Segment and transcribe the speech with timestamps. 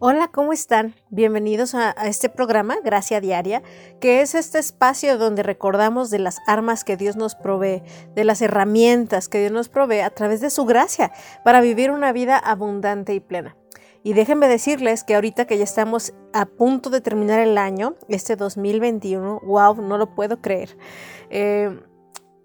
[0.00, 0.94] Hola, ¿cómo están?
[1.10, 3.64] Bienvenidos a, este programa, Gracia Diaria,
[4.00, 7.82] que es este espacio donde recordamos de las armas que Dios nos provee,
[8.14, 11.10] de las herramientas que Dios nos provee a través de su gracia
[11.42, 13.56] para vivir una vida abundante y plena.
[14.04, 18.36] Y déjenme decirles que ahorita que ya estamos a punto de terminar el año, este
[18.36, 20.78] 2021, wow, no lo puedo creer.
[21.28, 21.76] Eh,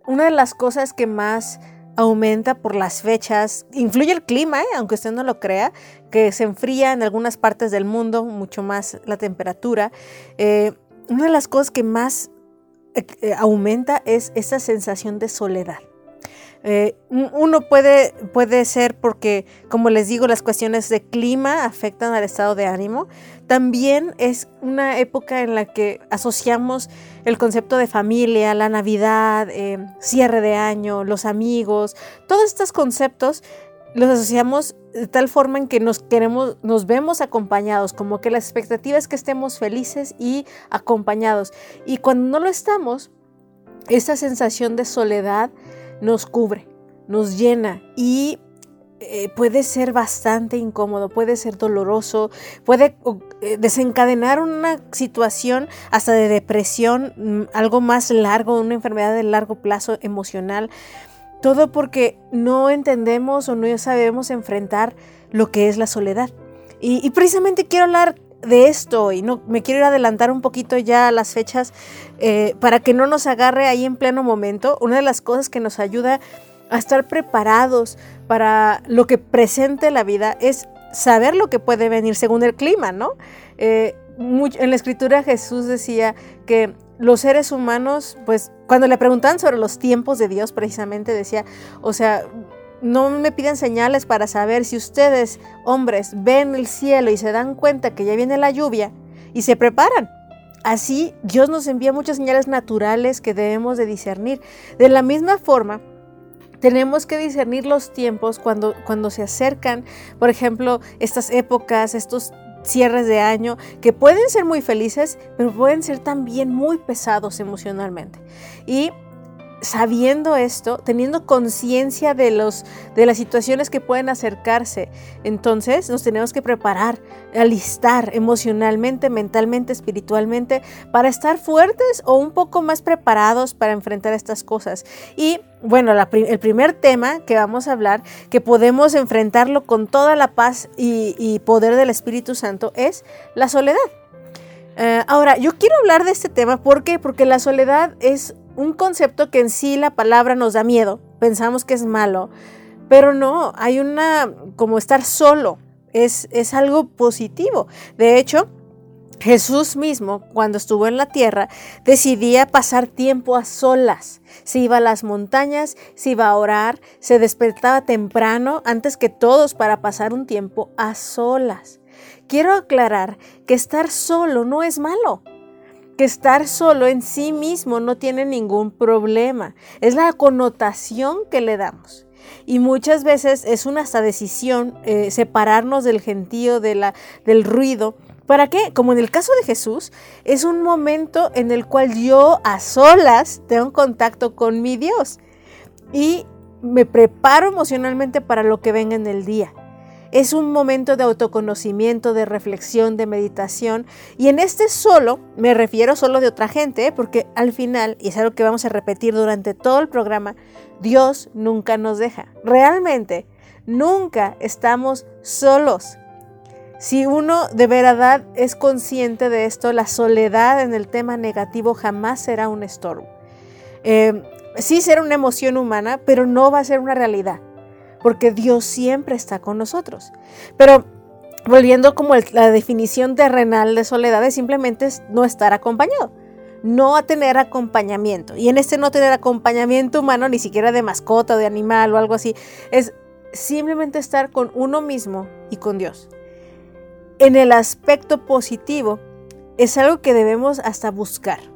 [0.07, 1.59] una de las cosas que más
[1.95, 3.65] aumenta por las fechas.
[3.73, 4.65] Influye el clima, ¿eh?
[4.77, 5.73] aunque usted no lo crea,
[6.11, 9.91] que se enfría en algunas partes del mundo, mucho más la temperatura.
[10.37, 10.73] Eh,
[11.09, 12.31] una de las cosas que más
[12.95, 15.79] eh, aumenta es esa sensación de soledad.
[17.09, 22.55] Uno puede, puede ser porque, como les digo, las cuestiones de clima afectan al estado
[22.55, 23.07] de ánimo.
[23.47, 26.89] También es una época en la que asociamos
[27.25, 31.95] el concepto de familia, la Navidad, eh, cierre de año, los amigos,
[32.27, 33.43] todos estos conceptos
[33.93, 38.37] los asociamos de tal forma en que nos queremos, nos vemos acompañados, como que la
[38.37, 41.51] expectativa es que estemos felices y acompañados.
[41.85, 43.11] Y cuando no lo estamos,
[43.89, 45.51] esa sensación de soledad
[46.01, 46.67] nos cubre,
[47.07, 48.39] nos llena y
[49.05, 52.31] eh, puede ser bastante incómodo, puede ser doloroso,
[52.63, 52.95] puede
[53.41, 59.55] eh, desencadenar una situación hasta de depresión, mm, algo más largo, una enfermedad de largo
[59.55, 60.69] plazo emocional.
[61.41, 64.95] Todo porque no entendemos o no sabemos enfrentar
[65.31, 66.29] lo que es la soledad.
[66.85, 71.07] Y, precisamente quiero hablar de esto y no me quiero ir adelantar un poquito ya
[71.07, 71.73] a las fechas
[72.19, 74.77] eh, para que no nos agarre ahí en pleno momento.
[74.81, 76.19] Una de las cosas que nos ayuda
[76.69, 82.15] a estar preparados para lo que presente la vida es saber lo que puede venir
[82.15, 83.13] según el clima, ¿no?
[83.57, 86.15] Eh, en la escritura Jesús decía
[86.45, 91.45] que los seres humanos, pues cuando le preguntaban sobre los tiempos de Dios, precisamente decía,
[91.81, 92.23] o sea,
[92.83, 97.55] no me piden señales para saber si ustedes, hombres, ven el cielo y se dan
[97.55, 98.91] cuenta que ya viene la lluvia
[99.33, 100.09] y se preparan.
[100.63, 104.41] Así Dios nos envía muchas señales naturales que debemos de discernir.
[104.77, 105.81] De la misma forma,
[106.59, 109.83] tenemos que discernir los tiempos cuando, cuando se acercan,
[110.19, 112.31] por ejemplo, estas épocas, estos
[112.63, 118.19] cierres de año, que pueden ser muy felices, pero pueden ser también muy pesados emocionalmente.
[118.65, 118.91] Y
[119.63, 122.65] sabiendo esto, teniendo conciencia de, los,
[122.95, 124.89] de las situaciones que pueden acercarse,
[125.23, 126.99] entonces nos tenemos que preparar,
[127.35, 134.43] alistar emocionalmente, mentalmente, espiritualmente, para estar fuertes o un poco más preparados para enfrentar estas
[134.43, 134.85] cosas.
[135.15, 140.35] Y bueno, el primer tema que vamos a hablar, que podemos enfrentarlo con toda la
[140.35, 143.77] paz y, poder del Espíritu Santo, es la soledad.
[144.75, 146.99] Eh, ahora, yo quiero hablar de este tema, ¿por qué?
[146.99, 151.65] Porque la soledad es un concepto que en sí la palabra nos da miedo, pensamos
[151.65, 152.29] que es malo,
[152.89, 155.57] pero no, hay una, como estar solo,
[155.93, 157.67] es, es algo positivo.
[157.97, 158.49] De hecho,
[159.19, 161.47] Jesús mismo, cuando estuvo en la tierra,
[161.85, 164.21] decidía pasar tiempo a solas.
[164.43, 169.53] Se iba a las montañas, se iba a orar, se despertaba temprano antes que todos
[169.53, 171.79] para pasar un tiempo a solas.
[172.27, 175.23] Quiero aclarar que estar solo no es malo
[175.97, 179.55] que estar solo en sí mismo no tiene ningún problema.
[179.81, 182.05] Es la connotación que le damos.
[182.45, 186.93] Y muchas veces es una hasta decisión eh, separarnos del gentío, de la,
[187.25, 187.95] del ruido.
[188.25, 188.71] ¿Para qué?
[188.73, 189.91] Como en el caso de Jesús,
[190.23, 195.19] es un momento en el cual yo a solas tengo contacto con mi Dios
[195.91, 196.25] y
[196.61, 199.53] me preparo emocionalmente para lo que venga en el día.
[200.13, 203.87] Es un momento de autoconocimiento, de reflexión, de meditación.
[204.15, 206.91] Y en este solo, me refiero solo de otra gente, ¿eh?
[206.91, 210.35] porque al final, y es algo que vamos a repetir durante todo el programa,
[210.81, 212.27] Dios nunca nos deja.
[212.43, 213.25] Realmente,
[213.65, 215.97] nunca estamos solos.
[216.77, 222.21] Si uno de verdad es consciente de esto, la soledad en el tema negativo jamás
[222.21, 223.07] será un estorbo.
[223.83, 224.21] Eh,
[224.57, 227.39] sí será una emoción humana, pero no va a ser una realidad
[228.03, 230.11] porque Dios siempre está con nosotros.
[230.57, 230.85] Pero
[231.45, 236.11] volviendo como la definición terrenal de soledad es simplemente no estar acompañado,
[236.61, 238.35] no tener acompañamiento.
[238.35, 242.13] Y en este no tener acompañamiento humano, ni siquiera de mascota, de animal o algo
[242.13, 242.35] así,
[242.71, 242.93] es
[243.31, 246.09] simplemente estar con uno mismo y con Dios.
[247.19, 248.99] En el aspecto positivo,
[249.57, 251.52] es algo que debemos hasta buscar.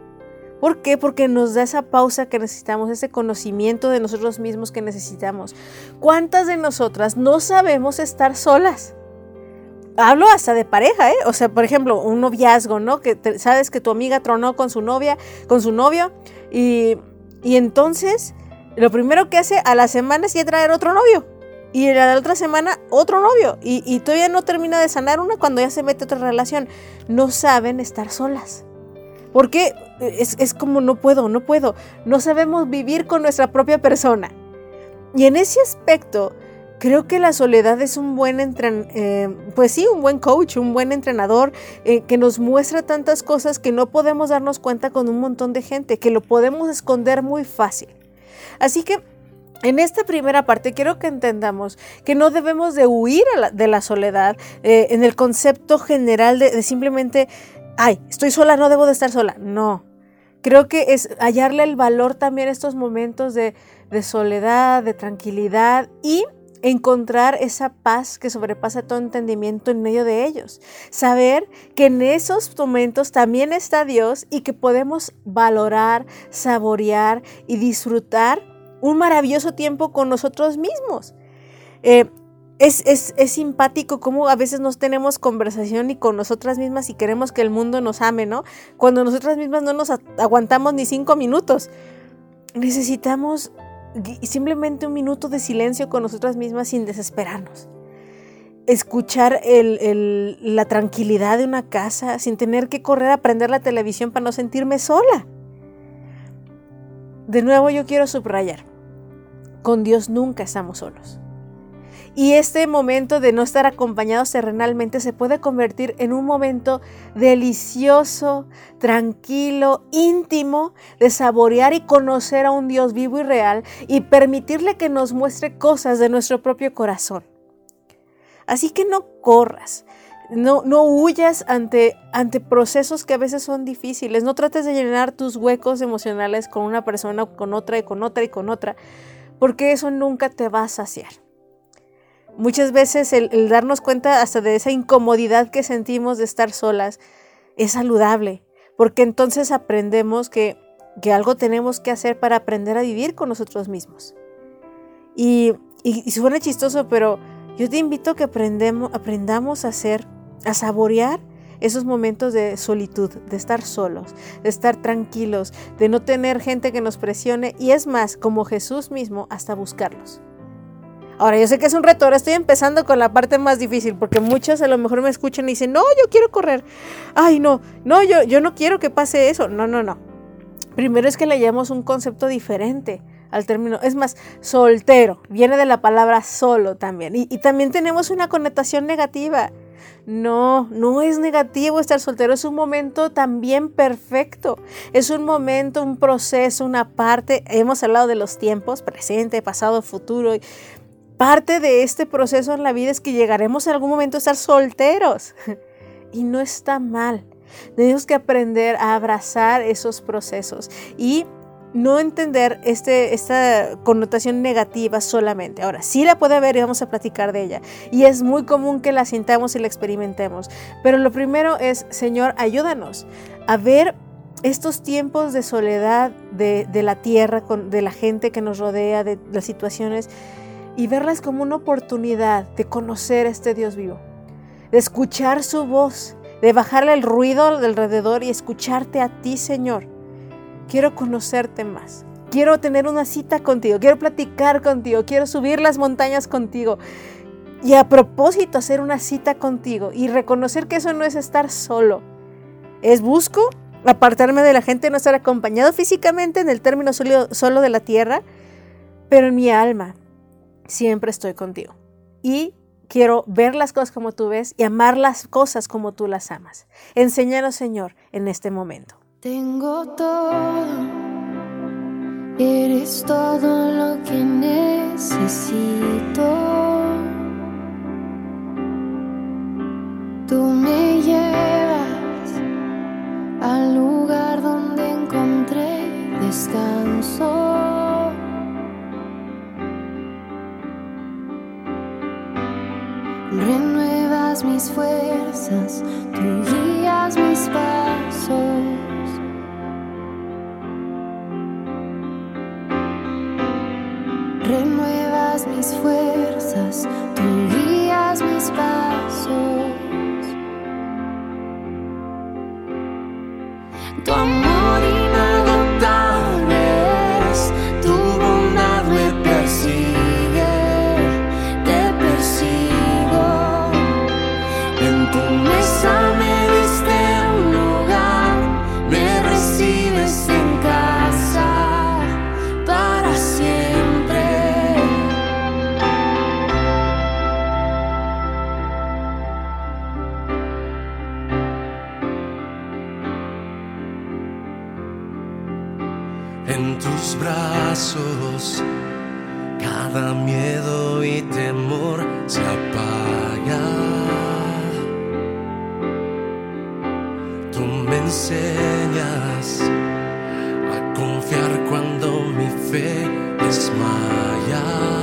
[0.60, 0.98] ¿Por qué?
[0.98, 5.56] Porque nos da esa pausa que necesitamos, ese conocimiento de nosotros mismos que necesitamos.
[6.00, 8.96] ¿Cuántas de nosotras no sabemos estar solas?
[9.98, 11.16] Hablo hasta de pareja, ¿eh?
[11.26, 13.02] O sea, por ejemplo, un noviazgo, ¿no?
[13.02, 15.18] Que sabes que tu amiga tronó con su novia,
[15.48, 16.12] con su novio,
[16.52, 16.98] y,
[17.44, 18.34] y entonces
[18.76, 21.26] lo primero que hace a la semana es ya traer otro novio.
[21.74, 23.58] Y la otra semana otro novio.
[23.62, 26.68] Y, y todavía no termina de sanar una cuando ya se mete otra relación.
[27.08, 28.66] No saben estar solas.
[29.34, 31.76] Porque es, es como no puedo, no puedo.
[32.06, 34.32] No sabemos vivir con nuestra propia persona.
[35.16, 36.34] Y en ese aspecto,
[36.80, 40.92] creo que la soledad es un buen eh, pues sí, un buen coach, un buen
[40.92, 41.52] entrenador
[41.86, 45.62] eh, que nos muestra tantas cosas que no podemos darnos cuenta con un montón de
[45.62, 47.90] gente, que lo podemos esconder muy fácil.
[48.60, 49.02] Así que
[49.64, 53.24] en esta primera parte quiero que entendamos que no debemos de huir
[53.54, 57.28] de la soledad eh, en el concepto general de, simplemente,
[57.78, 59.36] ay, estoy sola, no debo de estar sola.
[59.40, 59.86] No,
[60.42, 63.56] creo que es hallarle el valor también a estos momentos de,
[63.90, 66.26] de soledad, de tranquilidad y
[66.62, 70.60] encontrar esa paz que sobrepasa todo entendimiento en medio de ellos.
[70.90, 78.42] Saber que en esos momentos también está Dios y que podemos valorar, saborear y disfrutar
[78.82, 81.14] un maravilloso tiempo con nosotros mismos.
[81.84, 82.10] Eh,
[82.60, 86.96] es, es, es, simpático cómo a veces nos tenemos conversación y con nosotras mismas y
[86.96, 88.44] queremos que el mundo nos ame, ¿no?
[88.78, 91.70] Cuando nosotras mismas no nos aguantamos ni cinco minutos.
[92.56, 93.52] Necesitamos
[94.24, 97.70] simplemente un minuto de silencio con nosotras mismas sin desesperarnos.
[98.66, 104.24] Escuchar la tranquilidad de una casa sin tener que correr a prender la televisión para
[104.24, 105.28] no sentirme sola.
[107.28, 108.66] De nuevo yo quiero subrayar,
[109.62, 111.20] con Dios nunca estamos solos.
[112.18, 116.82] Y este momento de no estar acompañados terrenalmente se puede convertir en un momento
[117.14, 118.48] delicioso,
[118.80, 124.90] tranquilo, íntimo, de saborear y conocer a un Dios vivo y real y permitirle que
[124.90, 127.24] nos muestre cosas de nuestro propio corazón.
[128.48, 129.86] Así que no corras,
[130.32, 134.24] no, no huyas ante, ante procesos que a veces son difíciles.
[134.24, 138.24] No trates de llenar tus huecos emocionales con una persona, con otra y con otra
[138.24, 138.76] y con otra,
[139.38, 141.27] porque eso nunca te va a saciar.
[142.38, 147.00] Muchas veces el, darnos cuenta hasta de esa incomodidad que sentimos de estar solas
[147.58, 148.44] es saludable,
[148.78, 150.56] porque entonces aprendemos que,
[151.12, 154.14] algo tenemos que hacer para aprender a vivir con nosotros mismos.
[155.16, 155.54] Y,
[155.84, 157.20] y, suena chistoso, pero
[157.58, 160.08] yo te invito a que aprendamos a hacer,
[160.46, 161.20] a saborear
[161.60, 164.14] esos momentos de solitud, de estar solos,
[164.44, 168.92] de estar tranquilos, de no tener gente que nos presione y es más, como Jesús
[168.92, 170.22] mismo, hasta buscarlos.
[171.20, 173.96] Ahora, yo sé que es un reto, ahora estoy empezando con la parte más difícil,
[173.96, 176.64] porque muchos a lo mejor me escuchan y dicen, no, yo quiero correr.
[177.16, 179.48] Ay, no, no, yo, yo no quiero que pase eso.
[179.48, 179.98] No, no, no.
[180.76, 183.80] Primero es que le llamamos un concepto diferente al término.
[183.82, 187.16] Es más, soltero, viene de la palabra solo también.
[187.16, 189.52] Y, y también tenemos una connotación negativa.
[190.06, 194.58] No, no es negativo estar soltero, es un momento también perfecto.
[194.94, 197.44] Es un momento, un proceso, una parte.
[197.48, 200.32] Hemos hablado de los tiempos, presente, pasado, futuro.
[201.18, 204.36] Parte de este proceso en la vida es que llegaremos en algún momento a estar
[204.36, 205.36] solteros.
[206.14, 207.26] Y no está mal.
[207.76, 211.26] Tenemos que aprender a abrazar esos procesos y
[211.74, 215.62] no entender este, esta connotación negativa solamente.
[215.62, 217.62] Ahora, sí la puede haber y vamos a platicar de ella.
[217.92, 220.50] Y es muy común que la sintamos y la experimentemos.
[220.82, 223.06] Pero lo primero es, Señor, ayúdanos
[223.48, 223.96] a ver
[224.44, 229.46] estos tiempos de soledad de, la tierra, de la gente que nos rodea, de las
[229.46, 230.10] situaciones
[230.78, 234.00] y verlas como una oportunidad de conocer a este Dios vivo,
[234.72, 239.88] de escuchar su voz, de bajarle el ruido alrededor y escucharte a ti, Señor.
[240.70, 242.06] Quiero conocerte más.
[242.30, 246.78] Quiero tener una cita contigo, quiero platicar contigo, quiero subir las montañas contigo.
[247.64, 252.02] Y a propósito, hacer una cita contigo y reconocer que eso no es estar solo.
[252.84, 253.50] Es busco
[253.86, 257.80] apartarme de la gente, no estar acompañado físicamente en el término solo, solo de la
[257.80, 258.22] tierra,
[259.10, 259.96] pero en mi alma,
[260.68, 261.76] siempre estoy contigo.
[262.22, 262.54] Y
[262.88, 266.68] quiero ver las cosas como tú ves y amar las cosas como tú las amas.
[266.96, 268.96] Enséñanos, Señor, en este momento.
[269.20, 270.66] Tengo todo,
[272.38, 275.58] eres todo lo que necesito.
[280.28, 282.32] Tú me llevas
[283.42, 287.47] al lugar donde encontré descanso.
[294.44, 298.28] mis fuerzas, tú guías mis pasos.
[304.44, 307.47] Renuevas mis fuerzas, tú
[346.58, 348.64] En tus brazos
[349.60, 353.62] cada miedo y temor se apaga.
[357.52, 359.62] Tú me enseñas
[360.74, 363.08] a confiar cuando mi fe
[363.40, 364.97] desmaya.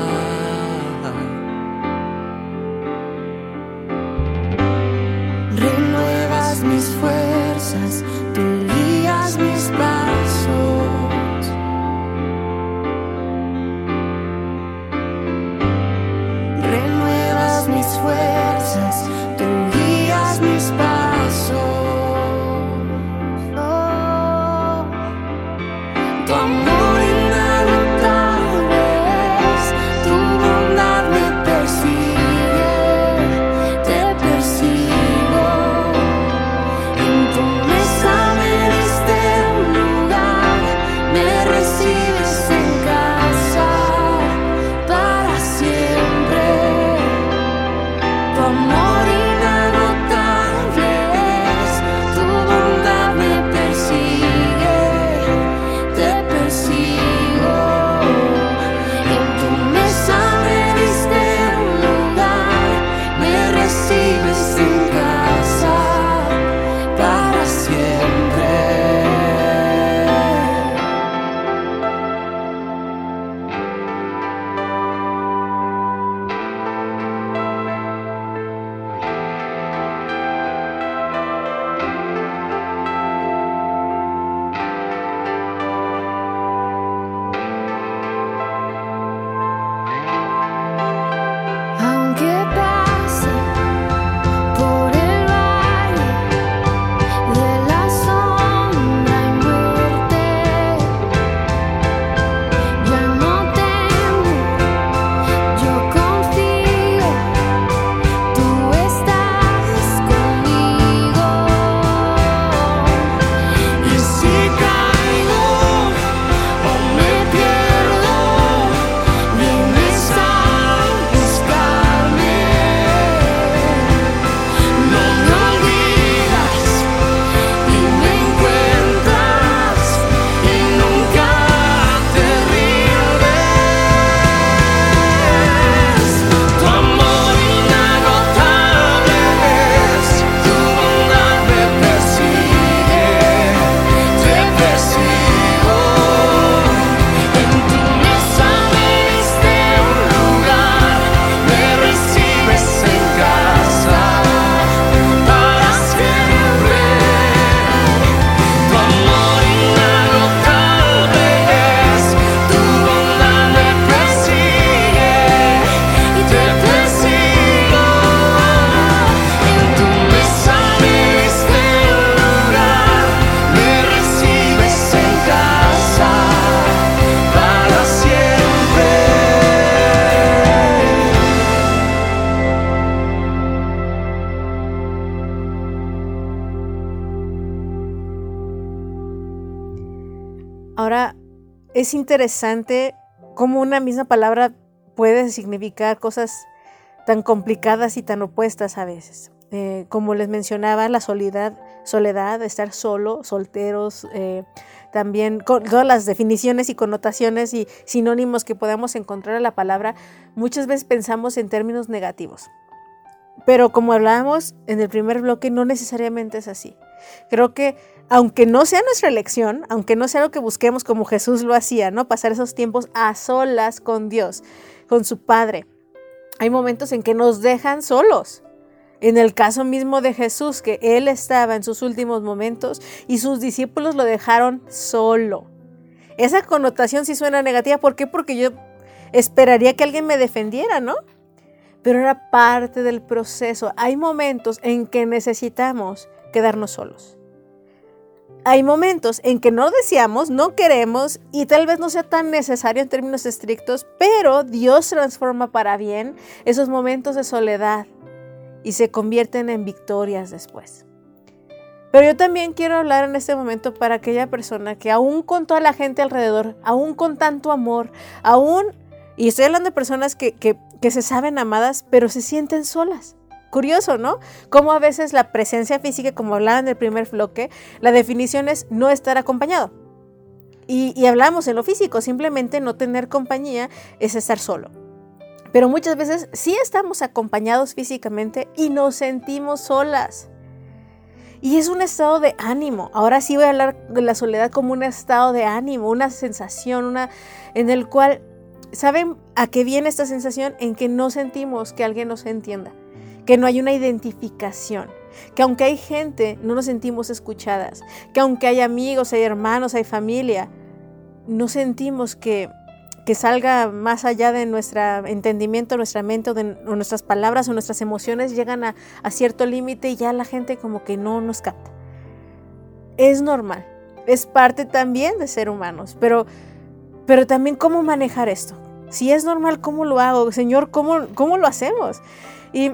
[191.84, 192.94] Es interesante
[193.34, 194.52] cómo una misma palabra
[194.96, 196.46] puede significar cosas
[197.04, 199.32] tan complicadas y tan opuestas a veces.
[199.50, 201.52] Eh, como les mencionaba, la soledad,
[201.84, 204.44] soledad, estar solo, solteros, eh,
[204.94, 209.94] también con todas las definiciones y connotaciones y sinónimos que podamos encontrar a la palabra,
[210.34, 212.48] muchas veces pensamos en términos negativos.
[213.44, 216.78] Pero como hablábamos en el primer bloque, no necesariamente es así.
[217.28, 217.76] Creo que
[218.14, 221.90] aunque no sea nuestra elección, aunque no sea lo que busquemos como Jesús lo hacía,
[221.90, 222.06] ¿no?
[222.06, 224.44] Pasar esos tiempos a solas con Dios,
[224.88, 225.66] con su Padre.
[226.38, 228.44] Hay momentos en que nos dejan solos.
[229.00, 233.40] En el caso mismo de Jesús, que él estaba en sus últimos momentos y sus
[233.40, 235.46] discípulos lo dejaron solo.
[236.16, 237.78] Esa connotación sí suena negativa.
[237.78, 238.06] ¿Por qué?
[238.06, 238.50] Porque yo
[239.12, 240.94] esperaría que alguien me defendiera, ¿no?
[241.82, 243.72] Pero era parte del proceso.
[243.76, 247.18] Hay momentos en que necesitamos quedarnos solos.
[248.44, 252.82] Hay momentos en que no deseamos, no queremos y tal vez no sea tan necesario
[252.82, 257.86] en términos estrictos, pero Dios transforma para bien esos momentos de soledad
[258.62, 260.84] y se convierten en victorias después.
[261.90, 265.60] Pero yo también quiero hablar en este momento para aquella persona que aún con toda
[265.60, 268.64] la gente alrededor, aún con tanto amor, aún,
[269.16, 273.16] y estoy hablando de personas que, que, que se saben amadas, pero se sienten solas
[273.54, 274.18] Curioso, ¿no?
[274.50, 278.66] Como a veces la presencia física, como hablaba en el primer bloque, la definición es
[278.68, 279.70] no estar acompañado.
[280.66, 283.70] Y, hablamos en lo físico, simplemente no tener compañía
[284.00, 284.72] es estar solo.
[285.52, 290.28] Pero muchas veces sí estamos acompañados físicamente y nos sentimos solas.
[291.40, 292.90] Y es un estado de ánimo.
[292.92, 296.86] Ahora sí voy a hablar de la soledad como un estado de ánimo, una sensación,
[296.86, 297.08] una
[297.54, 298.20] en el cual
[298.72, 300.56] ¿saben a qué viene esta sensación?
[300.58, 302.72] En que no sentimos que alguien nos entienda
[303.26, 304.88] que no hay una identificación,
[305.34, 309.84] que aunque hay gente, no nos sentimos escuchadas, que aunque hay amigos, hay hermanos, hay
[309.84, 310.48] familia,
[311.26, 312.50] no sentimos que,
[313.06, 317.80] que salga más allá de nuestro entendimiento, nuestra mente o, de, nuestras palabras o nuestras
[317.80, 321.70] emociones llegan a, a cierto límite y ya la gente como que no nos capta.
[322.96, 323.66] Es normal,
[324.06, 326.26] es parte también de ser humanos, pero,
[327.06, 328.54] pero también cómo manejar esto.
[328.90, 330.30] Si es normal, ¿cómo lo hago?
[330.30, 332.00] Señor, ¿cómo, cómo lo hacemos?
[332.52, 332.72] Y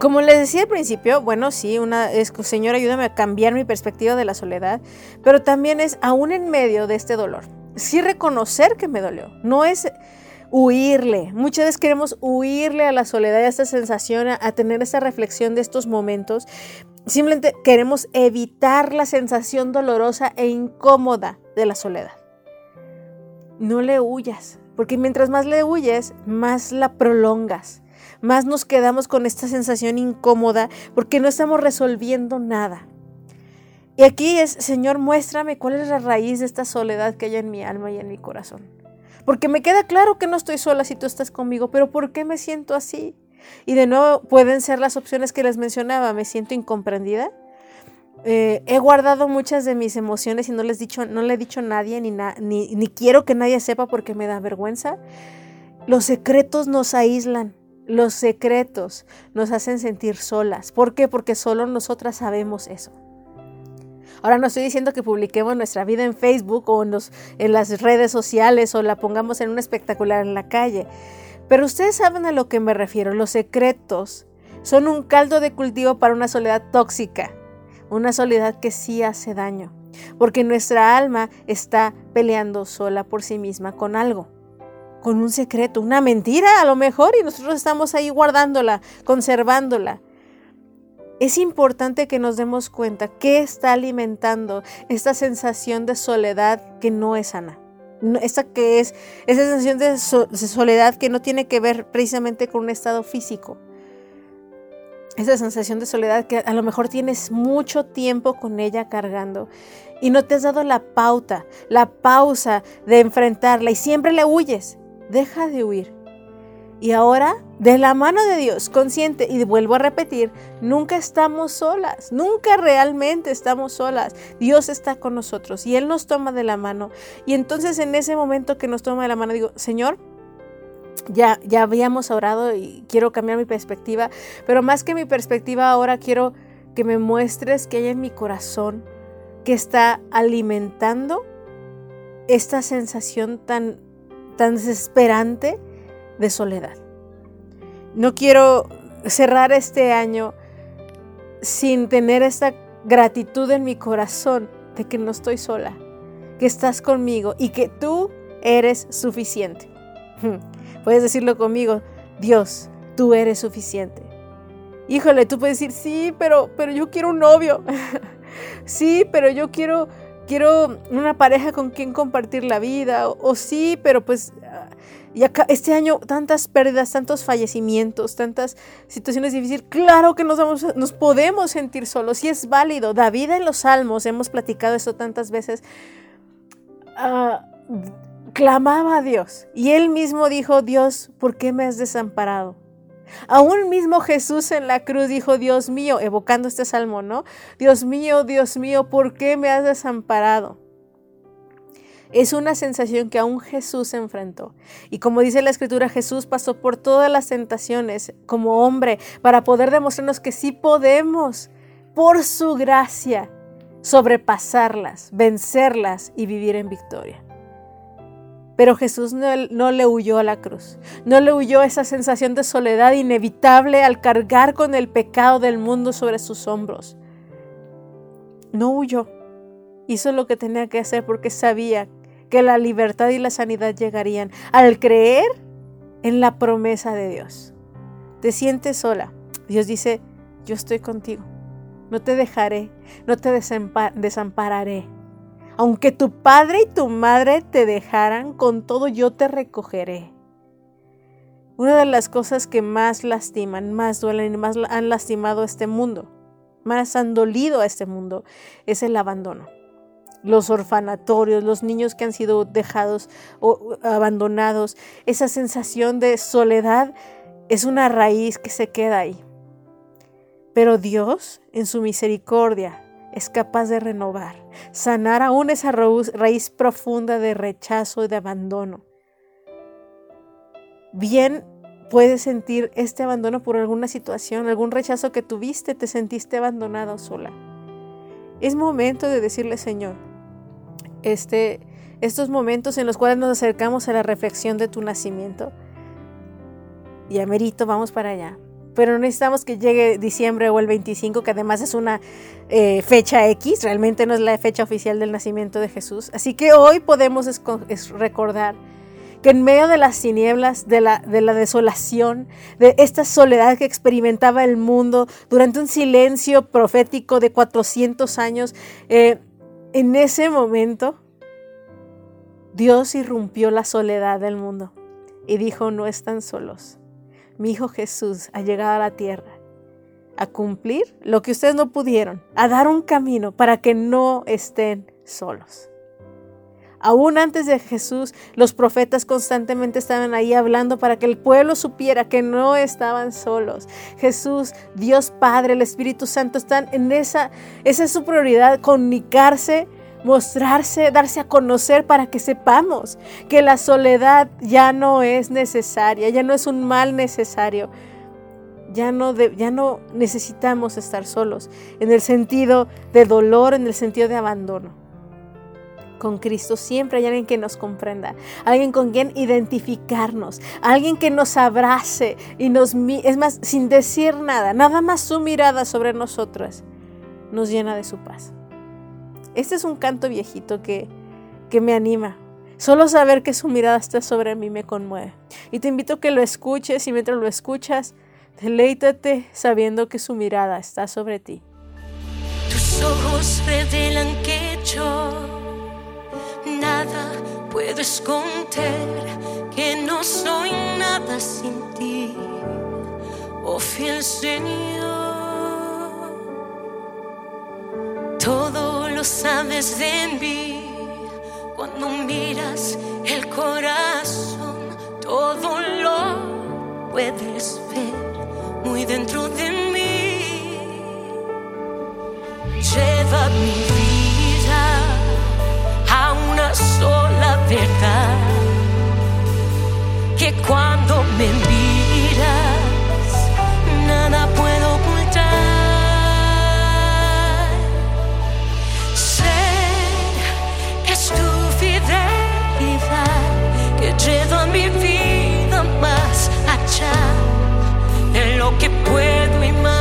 [0.00, 2.08] como les decía al principio, bueno, sí, una
[2.42, 4.80] Señor, ayúdame a cambiar mi perspectiva de la soledad,
[5.22, 7.44] pero también es aún en medio de este dolor.
[7.76, 9.92] Sí reconocer que me dolió, no es
[10.50, 11.32] huirle.
[11.34, 15.54] Muchas veces queremos huirle a la soledad, a esta sensación, a, a tener esta reflexión
[15.54, 16.46] de estos momentos.
[17.06, 22.12] Simplemente queremos evitar la sensación dolorosa e incómoda de la soledad.
[23.58, 27.82] No le huyas, porque mientras más le huyes, más la prolongas
[28.20, 32.86] más nos quedamos con esta sensación incómoda porque no estamos resolviendo nada.
[33.96, 37.50] Y aquí es, Señor, muéstrame cuál es la raíz de esta soledad que hay en
[37.50, 38.62] mi alma y en mi corazón.
[39.24, 42.24] Porque me queda claro que no estoy sola si tú estás conmigo, pero ¿por qué
[42.24, 43.14] me siento así?
[43.66, 47.30] Y de nuevo pueden ser las opciones que les mencionaba, me siento incomprendida.
[48.24, 51.60] Eh, he guardado muchas de mis emociones y no les dicho, no le he dicho
[51.60, 54.98] a nadie ni, ni, ni quiero que nadie sepa porque me da vergüenza.
[55.86, 57.54] Los secretos nos aíslan.
[57.90, 60.70] Los secretos nos hacen sentir solas.
[60.70, 61.08] ¿Por qué?
[61.08, 62.92] Porque solo nosotras sabemos eso.
[64.22, 68.76] Ahora no estoy diciendo que publiquemos nuestra vida en Facebook o en, las redes sociales
[68.76, 70.86] o la pongamos en un espectacular en la calle.
[71.48, 73.12] Pero ustedes saben a lo que me refiero.
[73.12, 74.28] Los secretos
[74.62, 77.32] son un caldo de cultivo para una soledad tóxica.
[77.90, 79.72] Una soledad que sí hace daño.
[80.16, 84.28] Porque nuestra alma está peleando sola por sí misma con algo
[85.00, 90.00] con un secreto, una mentira a lo mejor, y nosotros estamos ahí guardándola, conservándola.
[91.20, 97.14] Es importante que nos demos cuenta qué está alimentando esta sensación de soledad que no
[97.14, 97.58] es sana.
[98.22, 98.94] Esta que es
[99.26, 103.58] esa sensación de, soledad que no tiene que ver precisamente con un estado físico.
[105.16, 109.48] Esa sensación de soledad que a lo mejor tienes mucho tiempo con ella cargando
[110.00, 114.78] y no te has dado la pauta, la pausa de enfrentarla y siempre le huyes
[115.10, 116.00] deja de huir.
[116.80, 120.30] Y ahora, de la mano de Dios, consciente, y vuelvo a repetir,
[120.62, 124.14] nunca estamos solas, nunca realmente estamos solas.
[124.38, 126.90] Dios está con nosotros y Él nos toma de la mano.
[127.26, 129.98] Y entonces en ese momento que nos toma de la mano, digo, Señor,
[131.08, 134.08] ya, ya habíamos orado y quiero cambiar mi perspectiva,
[134.46, 136.32] pero más que mi perspectiva ahora quiero
[136.74, 138.84] que me muestres que hay en mi corazón
[139.44, 141.24] que está alimentando
[142.28, 143.80] esta sensación tan
[144.40, 145.58] tan desesperante
[146.18, 146.78] de soledad.
[147.94, 148.70] No quiero
[149.04, 150.32] cerrar este año
[151.42, 152.54] sin tener esta
[152.86, 155.76] gratitud en mi corazón de que no estoy sola,
[156.38, 159.68] que estás conmigo y que tú eres suficiente.
[160.84, 161.82] Puedes decirlo conmigo,
[162.18, 164.00] Dios, tú eres suficiente.
[164.88, 167.62] Híjole, tú puedes decir, sí, pero, pero yo quiero un novio.
[168.64, 169.88] sí, pero yo quiero
[170.30, 174.68] quiero una pareja con quien compartir la vida, o, sí, pero pues ah,
[175.48, 181.50] este año tantas pérdidas, tantos fallecimientos, tantas situaciones difíciles, claro que nos, vamos, nos podemos
[181.50, 182.94] sentir solos y es válido.
[182.94, 185.64] David en los Salmos, hemos platicado eso tantas veces,
[186.96, 187.44] ah,
[188.32, 192.54] clamaba a Dios y él mismo dijo, Dios, ¿por qué me has desamparado?
[193.28, 197.24] Aún mismo Jesús en la cruz dijo, Dios mío, evocando este salmo, ¿no?
[197.58, 200.58] Dios mío, Dios mío, ¿por qué me has desamparado?
[202.12, 204.54] Es una sensación que aún Jesús enfrentó.
[204.90, 209.70] Y como dice la escritura, Jesús pasó por todas las tentaciones como hombre para poder
[209.70, 211.50] demostrarnos que sí podemos,
[211.94, 213.30] por su gracia,
[213.82, 217.22] sobrepasarlas, vencerlas y vivir en victoria.
[218.60, 222.92] Pero Jesús no, le huyó a la cruz, no le huyó esa sensación de soledad
[222.92, 226.98] inevitable al cargar con el pecado del mundo sobre sus hombros.
[228.52, 229.08] No huyó,
[229.88, 231.88] hizo lo que tenía que hacer porque sabía
[232.28, 235.24] que la libertad y la sanidad llegarían al creer
[236.02, 237.54] en la promesa de Dios.
[238.20, 239.10] Te sientes sola.
[239.48, 240.02] Dios dice,
[240.44, 241.24] yo estoy contigo.
[241.90, 242.70] No te dejaré,
[243.06, 244.86] no te desampararé.
[245.60, 250.10] Aunque tu padre y tu madre te dejaran, con todo yo te recogeré.
[251.58, 255.66] Una de las cosas que más lastiman, más duelen y más han lastimado a este
[255.66, 256.10] mundo,
[256.64, 258.24] más han dolido a este mundo,
[258.64, 259.48] es el abandono
[260.22, 264.78] los orfanatorios, los niños que han sido dejados o abandonados.
[265.04, 266.94] Esa sensación de soledad
[267.50, 269.22] es una raíz que se queda ahí.
[270.54, 274.36] Pero Dios, en su misericordia, es capaz de renovar,
[274.72, 278.84] sanar aún esa raíz profunda de rechazo y de abandono.
[280.92, 281.44] Bien
[281.90, 287.32] puedes sentir este abandono por alguna situación, algún rechazo que tuviste, te sentiste abandonado sola.
[288.40, 289.96] Es momento de decirle, Señor,
[291.02, 291.60] este,
[292.00, 295.52] estos momentos en los cuales nos acercamos a la reflexión de tu nacimiento.
[297.08, 298.38] Y amerito, vamos para allá.
[298.80, 302.00] Pero no necesitamos que llegue diciembre o el 25, que además es una
[302.48, 306.10] eh, fecha X, realmente no es la fecha oficial del nacimiento de Jesús.
[306.14, 307.28] Así que hoy podemos
[307.90, 308.54] recordar
[309.20, 312.26] que en medio de las tinieblas, de la, de la, desolación,
[312.58, 318.54] de esta soledad que experimentaba el mundo durante un silencio profético de 400 años,
[318.88, 319.18] eh,
[319.74, 320.94] en ese momento,
[322.54, 324.72] Dios irrumpió la soledad del mundo
[325.26, 326.79] y dijo, no están solos.
[327.40, 329.32] Mi Hijo Jesús ha llegado a la tierra
[330.18, 334.92] a cumplir lo que ustedes no pudieron, a dar un camino para que no estén
[335.04, 335.70] solos.
[336.80, 342.10] Aún antes de Jesús, los profetas constantemente estaban ahí hablando para que el pueblo supiera
[342.10, 343.70] que no estaban solos.
[343.96, 347.30] Jesús, Dios Padre, el Espíritu Santo están en esa,
[347.64, 349.66] esa es su prioridad, comunicarse,
[350.04, 356.22] mostrarse, darse a conocer para que sepamos que la soledad ya no es necesaria, ya
[356.22, 357.70] no es un mal necesario.
[358.72, 364.06] Ya no, ya no necesitamos estar solos en el sentido de dolor, en el sentido
[364.06, 364.80] de abandono
[366.00, 371.36] con Cristo siempre hay alguien que nos comprenda, alguien con quien identificarnos, alguien que nos
[371.36, 376.64] abrace y nos, es más, sin decir nada, nada más su mirada sobre nosotras
[377.30, 378.32] nos llena de su paz.
[379.34, 380.88] Este es un canto viejito que,
[381.48, 382.16] que me anima.
[382.56, 385.14] Solo saber que su mirada está sobre mí me conmueve.
[385.50, 387.94] Y te invito a que lo escuches y mientras lo escuchas,
[388.40, 391.42] deleítate sabiendo que su mirada está sobre ti.
[392.50, 395.12] Tus ojos revelan que yo
[396.60, 397.12] nada
[397.50, 398.88] puedo esconder,
[399.54, 402.14] que no soy nada sin ti,
[403.44, 405.19] oh fiel Señor.
[408.24, 410.70] Todo lo sabes de mí
[411.56, 419.90] cuando miras el corazón, todo lo puedes ver muy dentro de mí.
[422.60, 423.80] Lleva mi
[426.54, 428.18] sola verdad
[430.18, 431.59] que cuando me miras
[448.60, 449.79] que puedo imaginar.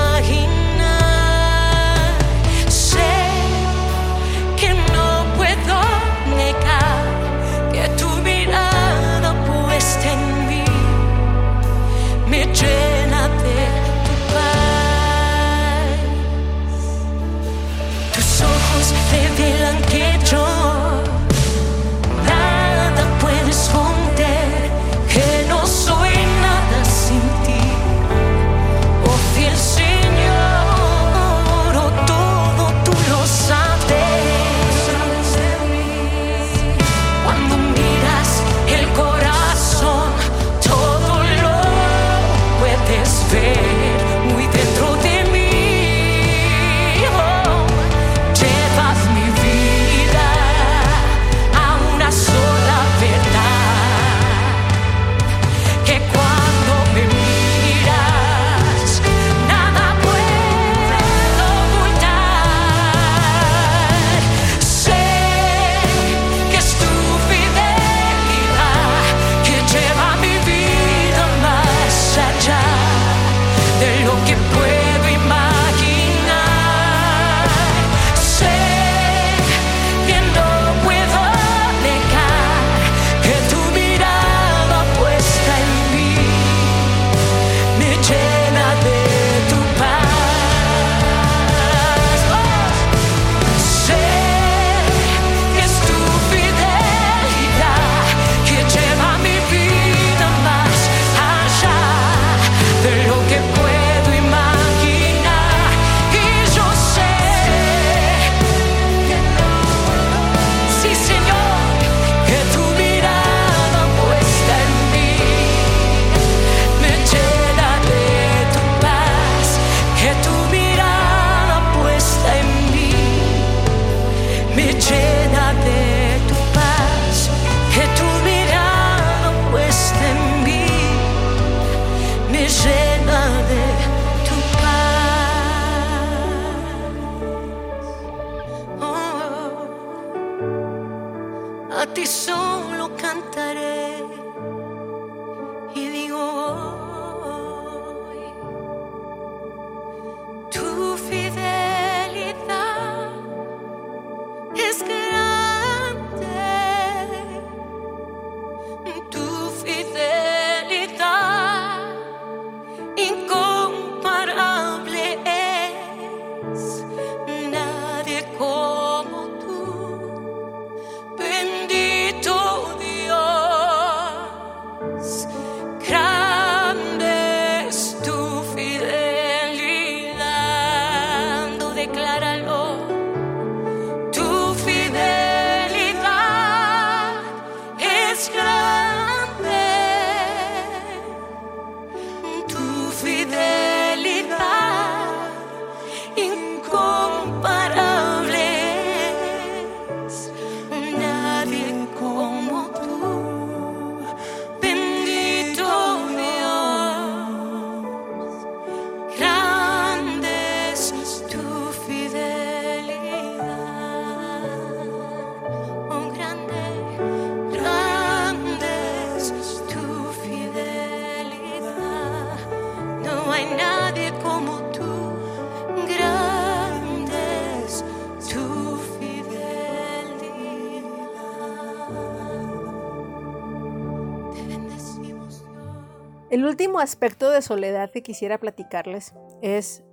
[236.80, 239.84] Aspecto de soledad que quisiera platicarles es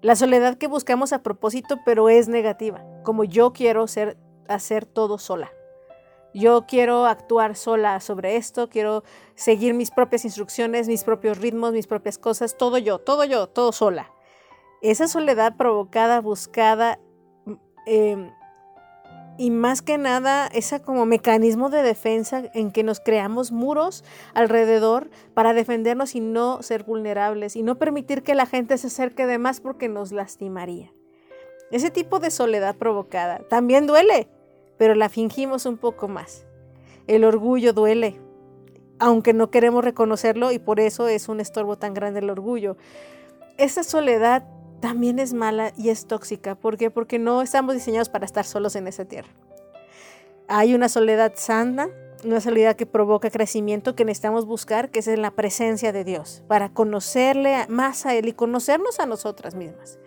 [0.00, 4.16] la soledad que buscamos a propósito, pero es negativa, como yo quiero ser,
[4.48, 5.52] hacer todo sola.
[6.34, 9.04] Yo quiero actuar sola sobre esto, quiero
[9.34, 13.70] seguir mis propias instrucciones, mis propios ritmos, mis propias cosas, todo yo, todo yo, todo
[13.70, 14.10] sola.
[14.80, 16.98] Esa soledad provocada, buscada,
[17.44, 17.52] mm,
[17.86, 18.32] eh,
[19.38, 25.10] y más que nada, ese como mecanismo de defensa en que nos creamos muros alrededor
[25.34, 29.38] para defendernos y no ser vulnerables y no permitir que la gente se acerque de
[29.38, 30.92] más porque nos lastimaría.
[31.70, 34.28] Ese tipo de soledad provocada también duele,
[34.76, 36.44] pero la fingimos un poco más.
[37.06, 38.20] El orgullo duele,
[38.98, 42.76] aunque no queremos reconocerlo y por eso es un estorbo tan grande el orgullo.
[43.56, 44.44] Esa soledad
[44.82, 46.56] también es mala y es tóxica.
[46.56, 46.90] ¿Por qué?
[46.90, 49.30] Porque no estamos diseñados para estar solos en esa tierra.
[50.48, 51.88] Hay una soledad sana,
[52.24, 56.42] una soledad que provoca crecimiento que necesitamos buscar, que es en la presencia de Dios,
[56.48, 60.00] para conocerle más a Él y conocernos a nosotras mismas.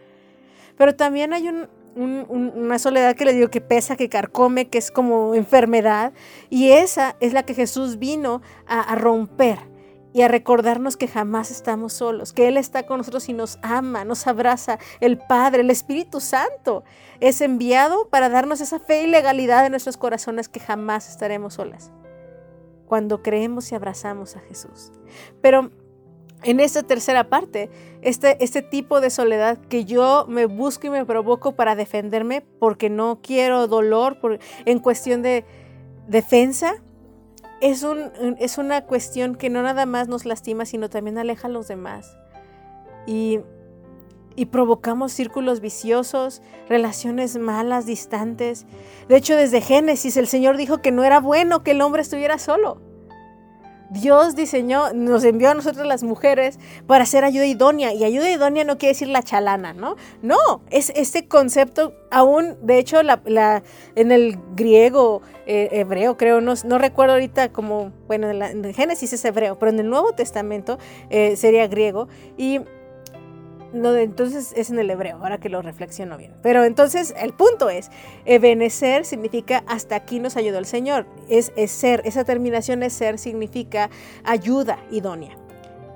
[0.77, 4.67] Pero también hay un, un, un, una soledad que le digo que pesa, que carcome,
[4.67, 6.11] que es como enfermedad,
[6.49, 9.74] y esa es la que Jesús vino a romper
[10.15, 14.06] y a recordarnos que jamás estamos solos, que Él está con nosotros y nos ama,
[14.06, 14.80] nos abraza.
[15.01, 16.86] El Padre, el Espíritu Santo
[17.19, 21.91] es enviado para darnos esa fe y legalidad en nuestros corazones que jamás estaremos solas.
[22.88, 24.93] Cuando creemos y abrazamos a Jesús.
[25.41, 25.69] Pero
[26.43, 27.69] en esta tercera parte,
[28.01, 32.89] este, este tipo de soledad que yo me busco y me provoco para defenderme porque
[32.89, 35.43] no quiero dolor por, en cuestión de
[36.08, 36.82] defensa,
[37.62, 41.52] es, un, es una cuestión que no nada más nos lastima, sino también aleja a
[41.52, 42.18] los demás.
[43.08, 43.39] Y,
[44.36, 48.65] y provocamos círculos viciosos, relaciones malas, distantes.
[49.08, 52.38] De hecho, desde Génesis el Señor dijo que no era bueno que el hombre estuviera
[52.38, 52.82] solo.
[53.95, 57.93] Dios diseñó, nos envió a nosotros las mujeres para hacer ayuda idónea.
[57.93, 59.95] Y ayuda idónea no quiere decir la chalana, ¿no?
[60.21, 60.38] No,
[60.69, 63.63] es este concepto aún, de hecho, la,
[63.95, 69.13] en el griego, eh, hebreo, creo, no, no, recuerdo ahorita como, bueno, en, la, Génesis
[69.13, 70.77] es hebreo, pero en el Nuevo Testamento
[71.10, 72.08] eh, sería griego.
[72.38, 72.60] Y
[73.75, 76.33] no, entonces es en el hebreo, ahora que lo reflexiono bien.
[76.41, 77.91] Pero entonces el punto es,
[78.25, 81.05] ebenecer significa hasta aquí nos ayudó el Señor.
[81.29, 83.89] Es, es ser, esa terminación es ser significa
[84.23, 85.38] ayuda idónea.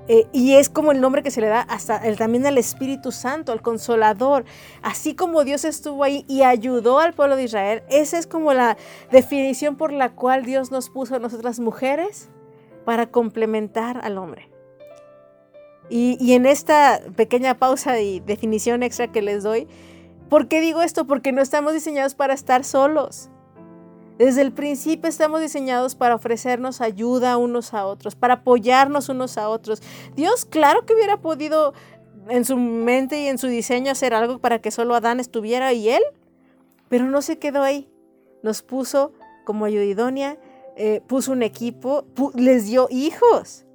[0.08, 3.12] Eh, y es como el nombre que se le da hasta el, también al Espíritu
[3.12, 4.44] Santo, al Consolador.
[4.82, 8.76] Así como Dios estuvo ahí y ayudó al pueblo de Israel, esa es como la
[9.12, 12.28] definición por la cual Dios nos puso a nosotras mujeres
[12.84, 14.49] para complementar al hombre.
[15.90, 19.66] Y, en esta pequeña pausa y definición extra que les doy,
[20.28, 21.04] ¿por qué digo esto?
[21.04, 23.28] Porque no estamos diseñados para estar solos.
[24.16, 29.48] Desde el principio estamos diseñados para ofrecernos ayuda unos a otros, para apoyarnos unos a
[29.48, 29.82] otros.
[30.14, 31.74] Dios, claro que hubiera podido
[32.28, 35.88] en su mente y en su diseño hacer algo para que solo Adán estuviera y
[35.88, 36.02] él,
[36.88, 37.88] pero no se quedó ahí.
[38.42, 39.12] nos puso
[39.44, 40.38] como ayuda idónea,
[40.76, 42.04] eh, puso un equipo,
[42.36, 43.66] les dio hijos.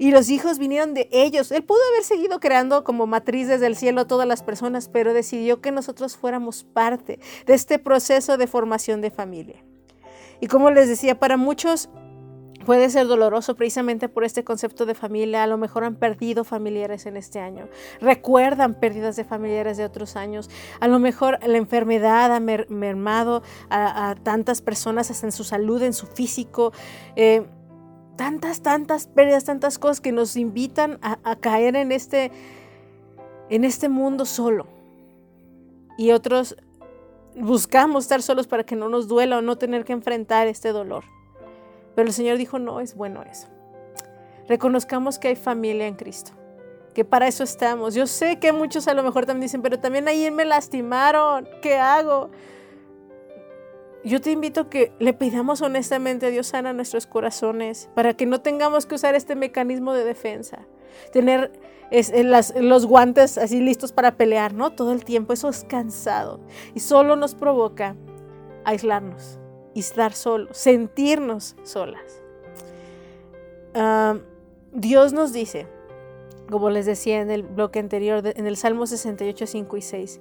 [0.00, 1.52] Y los hijos vinieron de ellos.
[1.52, 5.12] Él pudo haber seguido creando como matriz desde el cielo a todas las personas, pero
[5.12, 9.62] decidió que nosotros fuéramos parte de este proceso de formación de familia.
[10.40, 11.90] Y como les decía, para muchos
[12.64, 15.42] puede ser doloroso precisamente por este concepto de familia.
[15.42, 17.68] A lo mejor han perdido familiares en este año.
[18.00, 20.48] Recuerdan pérdidas de familiares de otros años.
[20.80, 25.92] A lo mejor la enfermedad ha mermado a, tantas personas hasta en su salud, en
[25.92, 26.72] su físico.
[27.16, 27.44] Eh,
[28.20, 32.30] tantas, tantas pérdidas, tantas cosas que nos invitan a, caer en este,
[33.48, 34.66] en este mundo solo.
[35.96, 36.54] Y otros
[37.34, 41.04] buscamos estar solos para que no nos duela o no tener que enfrentar este dolor.
[41.94, 43.48] Pero el Señor dijo, no es bueno eso.
[44.46, 46.32] Reconozcamos que hay familia en Cristo,
[46.92, 47.94] que para eso estamos.
[47.94, 51.78] Yo sé que muchos a lo mejor también dicen, pero también ahí me lastimaron, ¿qué
[51.78, 52.28] hago?
[54.04, 58.26] Yo te invito a que le pidamos honestamente a Dios sana nuestros corazones para que
[58.26, 60.66] no tengamos que usar este mecanismo de defensa.
[61.12, 61.52] Tener
[61.90, 62.24] eh,
[62.60, 64.70] los guantes así listos para pelear, ¿no?
[64.72, 65.32] Todo el tiempo.
[65.32, 66.40] Eso es cansado
[66.74, 67.96] y solo nos provoca
[68.64, 69.40] aislarnos
[69.80, 72.22] estar solos, sentirnos solas.
[73.74, 74.18] Ah,
[74.72, 75.66] Dios nos dice,
[76.50, 80.20] como les decía en el bloque anterior, en el Salmo 68, 5 y 6,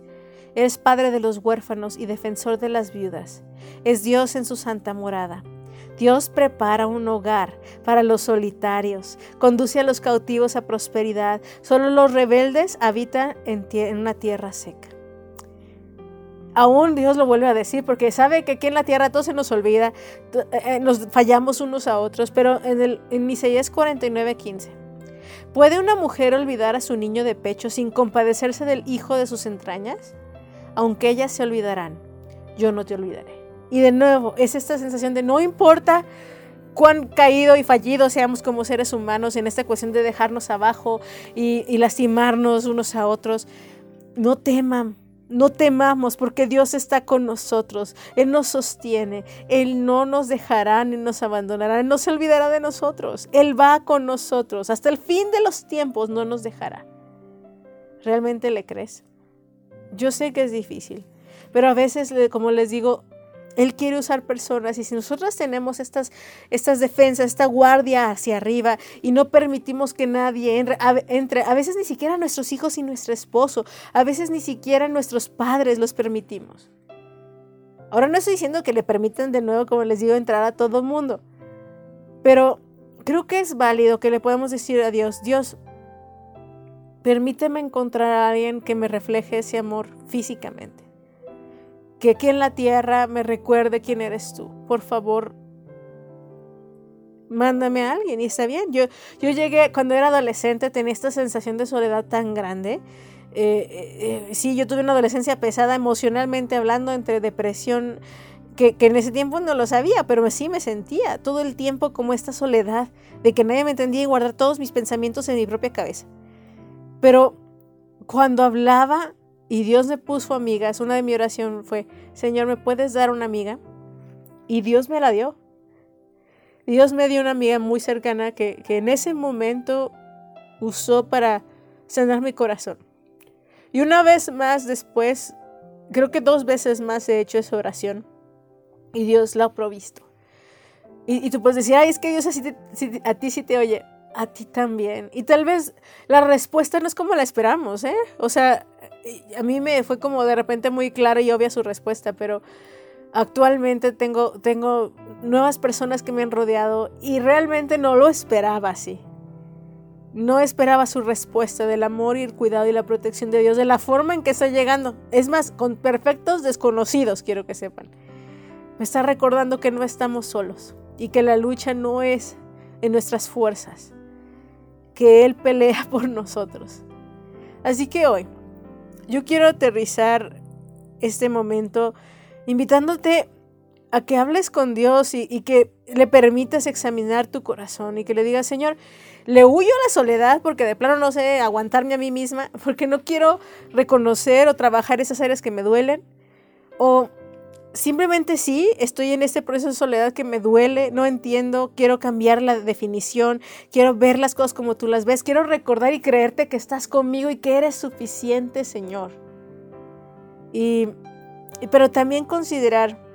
[0.55, 3.43] es Padre de los huérfanos y defensor de las viudas.
[3.83, 5.43] Es Dios en su santa morada.
[5.97, 11.41] Dios prepara un hogar para los solitarios, conduce a los cautivos a prosperidad.
[11.61, 14.87] Solo los rebeldes habitan en, una tierra seca.
[16.55, 19.33] Aún Dios lo vuelve a decir porque sabe que aquí en la tierra todo se
[19.33, 19.93] nos olvida,
[20.33, 24.71] eh, eh, nos fallamos unos a otros, pero en, el, en Isaías 49, 15.
[25.53, 29.45] ¿Puede una mujer olvidar a su niño de pecho sin compadecerse del hijo de sus
[29.45, 30.15] entrañas?
[30.75, 31.97] Aunque ellas se olvidarán,
[32.57, 33.39] yo no te olvidaré.
[33.71, 36.05] Y de nuevo, es esta sensación de no importa
[36.73, 41.01] cuán caído y fallido seamos como seres humanos en esta cuestión de dejarnos abajo
[41.35, 43.47] y, lastimarnos unos a otros,
[44.15, 44.95] no teman,
[45.27, 50.97] no temamos porque Dios está con nosotros, Él nos sostiene, Él no nos dejará ni
[50.97, 55.31] nos abandonará, Él no se olvidará de nosotros, Él va con nosotros, hasta el fin
[55.31, 56.85] de los tiempos no nos dejará.
[58.03, 59.03] ¿Realmente le crees?
[59.95, 61.05] Yo sé que es difícil,
[61.51, 63.03] pero a veces, como les digo,
[63.55, 66.11] Él quiere usar personas y si nosotros tenemos estas,
[66.49, 70.59] estas defensas, esta guardia hacia arriba y no permitimos que nadie
[71.07, 75.29] entre, a veces ni siquiera nuestros hijos y nuestro esposo, a veces ni siquiera nuestros
[75.29, 76.69] padres los permitimos.
[77.91, 80.83] Ahora no estoy diciendo que le permitan de nuevo, como les digo, entrar a todo
[80.83, 81.21] mundo,
[82.21, 82.59] pero
[83.03, 85.57] creo que es válido que le podamos decir a Dios, Dios,
[87.03, 90.83] Permíteme encontrar a alguien que me refleje ese amor físicamente.
[91.99, 94.49] Que aquí en la tierra me recuerde quién eres tú.
[94.67, 95.33] Por favor,
[97.29, 98.71] mándame a alguien y está bien.
[98.71, 98.85] Yo,
[99.21, 102.81] yo llegué, cuando era adolescente, tenía esta sensación de soledad tan grande.
[103.33, 107.99] Eh, eh, eh, sí, yo tuve una adolescencia pesada emocionalmente hablando, entre depresión,
[108.55, 111.93] que, que, en ese tiempo no lo sabía, pero sí me sentía todo el tiempo
[111.93, 112.89] como esta soledad
[113.23, 116.07] de que nadie me entendía y guardar todos mis pensamientos en mi propia cabeza.
[116.99, 117.35] Pero
[118.05, 119.13] cuando hablaba
[119.47, 123.25] y Dios me puso amigas, una de mi oración fue, Señor, ¿me puedes dar una
[123.25, 123.59] amiga?
[124.47, 125.35] Y Dios me la dio.
[126.65, 129.91] Dios me dio una amiga muy cercana que, en ese momento
[130.61, 131.43] usó para
[131.87, 132.77] sanar mi corazón.
[133.71, 135.33] Y una vez más después,
[135.91, 138.05] creo que dos veces más he hecho esa oración
[138.93, 140.03] y Dios la ha provisto.
[141.07, 142.43] Y, tú puedes decir, ay, es que Dios así
[143.03, 143.83] a ti sí te oye
[144.19, 145.09] a ti también.
[145.13, 145.73] Y tal vez
[146.07, 147.95] la respuesta no es como la esperamos, ¿eh?
[148.17, 148.67] O sea,
[149.37, 152.41] a mí me fue como de repente muy clara y obvia su respuesta, pero
[153.13, 154.91] actualmente tengo, tengo
[155.23, 158.99] nuevas personas que me han rodeado y realmente no lo esperaba así.
[160.13, 163.63] No esperaba su respuesta del amor y el cuidado y la protección de Dios de
[163.63, 164.95] la forma en que está llegando.
[165.11, 167.89] Es más, con perfectos desconocidos, quiero que sepan.
[168.79, 172.35] Me está recordando que no estamos solos y que la lucha no es
[172.81, 173.93] en nuestras fuerzas,
[174.99, 176.81] que Él pelea por nosotros.
[177.63, 178.27] Así que hoy
[179.07, 180.35] yo quiero aterrizar
[180.99, 181.93] este momento
[182.47, 183.29] invitándote
[183.91, 188.25] a que hables con Dios y, que le permitas examinar tu corazón y que le
[188.25, 188.75] digas, Señor,
[189.25, 192.85] le huyo a la soledad porque de plano no sé aguantarme a mí misma, porque
[192.85, 193.39] no quiero
[193.71, 196.03] reconocer o trabajar esas áreas que me duelen.
[196.77, 197.09] O
[197.73, 202.41] simplemente sí, estoy en este proceso de soledad que me duele, no entiendo, quiero cambiar
[202.41, 203.41] la definición,
[203.71, 207.29] quiero ver las cosas como tú las ves, quiero recordar y creerte que estás conmigo
[207.29, 209.11] y que eres suficiente, Señor.
[210.51, 210.89] Y,
[211.71, 213.05] pero también considerar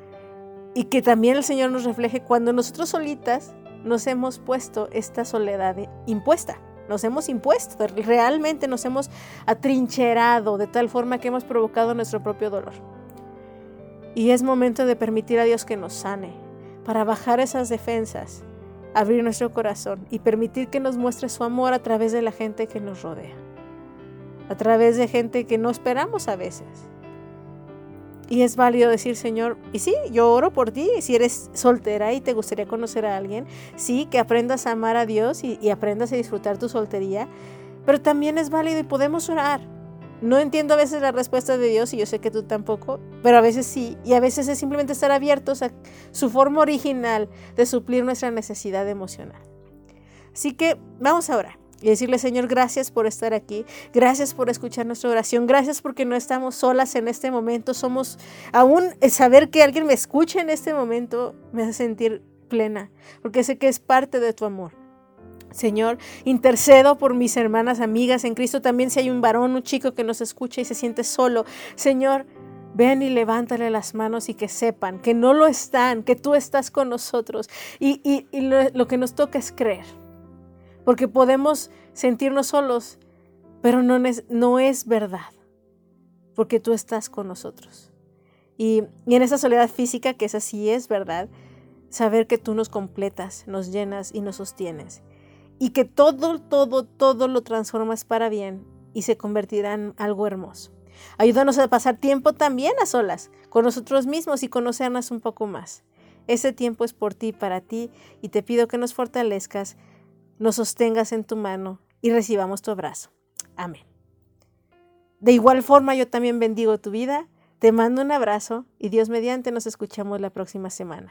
[0.74, 5.76] y que también el Señor nos refleje cuando nosotros solitas nos hemos puesto esta soledad
[6.07, 6.59] impuesta.
[6.88, 9.09] Nos hemos impuesto, realmente nos hemos
[9.46, 12.74] atrincherado de tal forma que hemos provocado nuestro propio dolor.
[14.15, 16.33] Y es momento de permitir a Dios que nos sane,
[16.85, 18.45] para bajar esas defensas,
[18.95, 22.69] abrir nuestro corazón y permitir que nos muestre su amor a través de la gente
[22.69, 23.35] que nos rodea,
[24.49, 26.69] a través de gente que no esperamos a veces.
[28.29, 32.21] Y es válido decir, Señor, y sí, yo oro por ti, si eres soltera y
[32.21, 33.47] te gustaría conocer a alguien,
[33.77, 37.29] sí, que aprendas a amar a Dios y, y aprendas a disfrutar tu soltería,
[37.85, 39.74] pero también es válido y podemos orar.
[40.25, 43.37] No entiendo a veces la respuesta de Dios y yo sé que tú tampoco, pero
[43.37, 45.70] a veces sí, y a veces es simplemente estar abiertos a
[46.12, 49.43] su forma original de suplir nuestra necesidad emocional.
[50.33, 54.87] Así que vamos a orar y decirle, Señor, gracias por estar aquí, gracias por escuchar
[54.87, 58.18] nuestra oración, gracias porque no estamos solas en este momento, somos,
[58.55, 63.59] aún saber que alguien me escuche en este momento me hace sentir plena, porque sé
[63.59, 64.84] que es parte de tu amor.
[65.55, 69.94] Señor, intercedo por mis hermanas, amigas en Cristo, también si hay un varón, un chico
[69.94, 71.44] que nos escucha y se siente solo.
[71.76, 72.26] Señor,
[72.74, 76.70] ven y levántale las manos y que sepan que no lo están, que tú estás
[76.70, 77.48] con nosotros.
[77.78, 79.84] Y, lo, lo que nos toca es creer
[80.84, 82.98] porque podemos sentirnos solos,
[83.62, 85.32] pero no es, no es verdad,
[86.34, 87.90] porque tú estás con nosotros.
[88.57, 91.28] Y, y en esa soledad física, que es así, es verdad,
[91.88, 95.02] saber que tú nos completas, nos llenas y nos sostienes.
[95.65, 100.73] Y que todo, todo, todo lo transformas para bien y se convertirá en algo hermoso.
[101.17, 105.83] Ayúdanos a pasar tiempo también a solas, con nosotros mismos y conocernos un poco más.
[106.27, 107.91] Ese tiempo es por ti, para ti,
[108.21, 109.79] y te pido que nos fortalezcas
[110.39, 113.11] nos sostengas en tu mano y recibamos tu abrazo.
[113.57, 113.87] Amén.
[115.21, 117.27] De igual forma yo también bendigo tu vida,
[117.59, 121.11] te mando un abrazo y Dios mediante nos escuchamos la próxima semana.